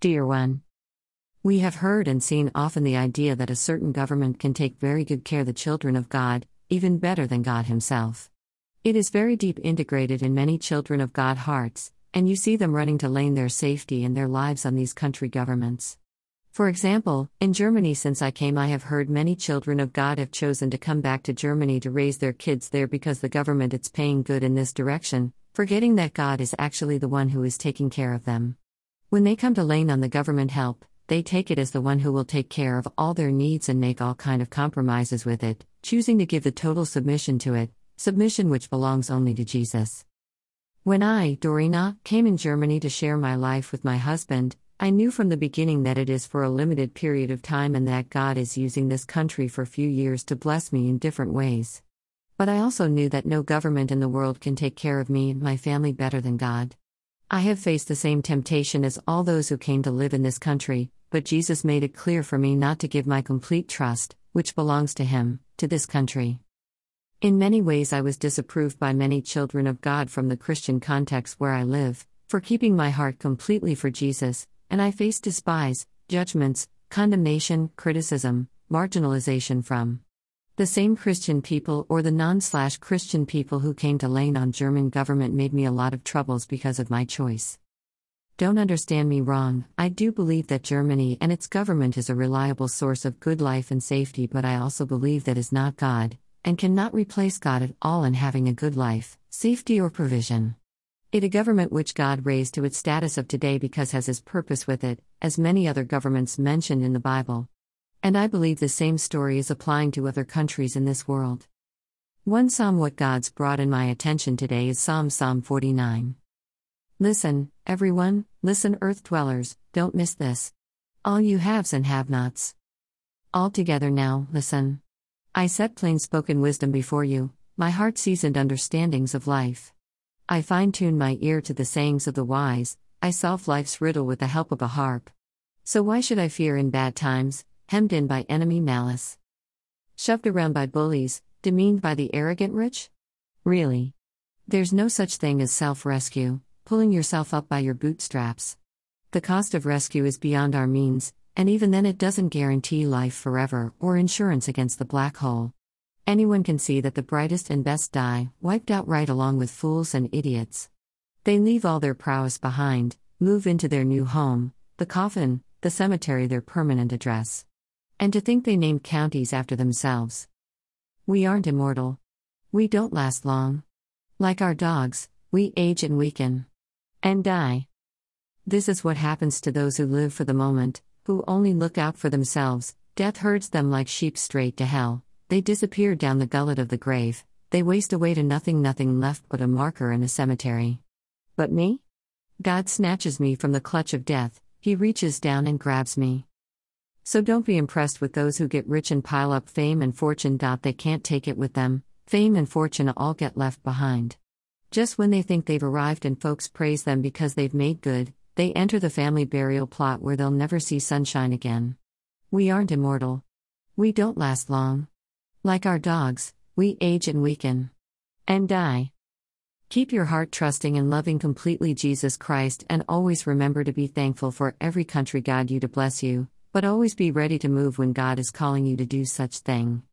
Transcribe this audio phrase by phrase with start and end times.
[0.00, 0.62] Dear one,
[1.42, 5.04] we have heard and seen often the idea that a certain government can take very
[5.04, 8.30] good care of the children of God, even better than God Himself.
[8.84, 12.76] It is very deep integrated in many children of God hearts, and you see them
[12.76, 15.98] running to lay their safety and their lives on these country governments.
[16.52, 20.30] For example, in Germany, since I came, I have heard many children of God have
[20.30, 23.88] chosen to come back to Germany to raise their kids there because the government is
[23.88, 27.90] paying good in this direction, forgetting that God is actually the one who is taking
[27.90, 28.58] care of them.
[29.10, 32.00] When they come to lean on the government help, they take it as the one
[32.00, 35.42] who will take care of all their needs and make all kind of compromises with
[35.42, 40.04] it, choosing to give the total submission to it, submission which belongs only to Jesus.
[40.82, 45.10] When I, Dorina, came in Germany to share my life with my husband, I knew
[45.10, 48.36] from the beginning that it is for a limited period of time and that God
[48.36, 51.80] is using this country for few years to bless me in different ways.
[52.36, 55.30] But I also knew that no government in the world can take care of me
[55.30, 56.76] and my family better than God.
[57.30, 60.38] I have faced the same temptation as all those who came to live in this
[60.38, 64.54] country, but Jesus made it clear for me not to give my complete trust, which
[64.54, 66.40] belongs to Him, to this country.
[67.20, 71.34] In many ways, I was disapproved by many children of God from the Christian context
[71.38, 76.66] where I live, for keeping my heart completely for Jesus, and I faced despise, judgments,
[76.88, 80.00] condemnation, criticism, marginalization from
[80.58, 84.50] the same Christian people or the non slash Christian people who came to lay on
[84.50, 87.60] German government made me a lot of troubles because of my choice.
[88.38, 92.66] Don't understand me wrong, I do believe that Germany and its government is a reliable
[92.66, 96.58] source of good life and safety, but I also believe that is not God, and
[96.58, 100.56] cannot replace God at all in having a good life, safety, or provision.
[101.12, 104.66] It a government which God raised to its status of today because has his purpose
[104.66, 107.48] with it, as many other governments mentioned in the Bible.
[108.02, 111.46] And I believe the same story is applying to other countries in this world.
[112.24, 116.14] One psalm what God's brought in my attention today is Psalm Psalm 49.
[117.00, 120.52] Listen, everyone, listen, earth dwellers, don't miss this.
[121.04, 122.54] All you haves and have nots.
[123.34, 124.80] All together now, listen.
[125.34, 129.72] I set plain spoken wisdom before you, my heart seasoned understandings of life.
[130.28, 134.06] I fine tune my ear to the sayings of the wise, I solve life's riddle
[134.06, 135.10] with the help of a harp.
[135.64, 139.16] So why should I fear in bad times, hemmed in by enemy malice?
[139.96, 142.90] Shoved around by bullies, demeaned by the arrogant rich?
[143.44, 143.94] Really?
[144.46, 148.54] There's no such thing as self rescue pulling yourself up by your bootstraps.
[149.12, 153.14] The cost of rescue is beyond our means, and even then, it doesn't guarantee life
[153.14, 155.54] forever or insurance against the black hole.
[156.06, 159.94] Anyone can see that the brightest and best die, wiped out right along with fools
[159.94, 160.68] and idiots.
[161.24, 166.26] They leave all their prowess behind, move into their new home, the coffin, the cemetery,
[166.26, 167.46] their permanent address.
[168.00, 170.28] And to think they named counties after themselves.
[171.06, 171.98] We aren't immortal.
[172.52, 173.62] We don't last long.
[174.18, 176.46] Like our dogs, we age and weaken
[177.02, 177.66] and die.
[178.46, 181.96] This is what happens to those who live for the moment, who only look out
[181.96, 182.74] for themselves.
[182.96, 185.02] Death herds them like sheep straight to hell.
[185.28, 187.24] They disappear down the gullet of the grave.
[187.50, 190.80] They waste away to nothing, nothing left but a marker in a cemetery.
[191.36, 191.80] But me?
[192.42, 196.27] God snatches me from the clutch of death, He reaches down and grabs me.
[197.10, 200.36] So don't be impressed with those who get rich and pile up fame and fortune.
[200.60, 204.18] They can't take it with them, fame and fortune all get left behind.
[204.70, 208.52] Just when they think they've arrived and folks praise them because they've made good, they
[208.52, 211.78] enter the family burial plot where they'll never see sunshine again.
[212.30, 213.24] We aren't immortal.
[213.74, 214.86] We don't last long.
[215.42, 217.70] Like our dogs, we age and weaken.
[218.26, 218.92] And die.
[219.70, 224.30] Keep your heart trusting and loving completely Jesus Christ and always remember to be thankful
[224.30, 227.92] for every country God you to bless you, but always be ready to move when
[227.92, 229.84] God is calling you to do such thing.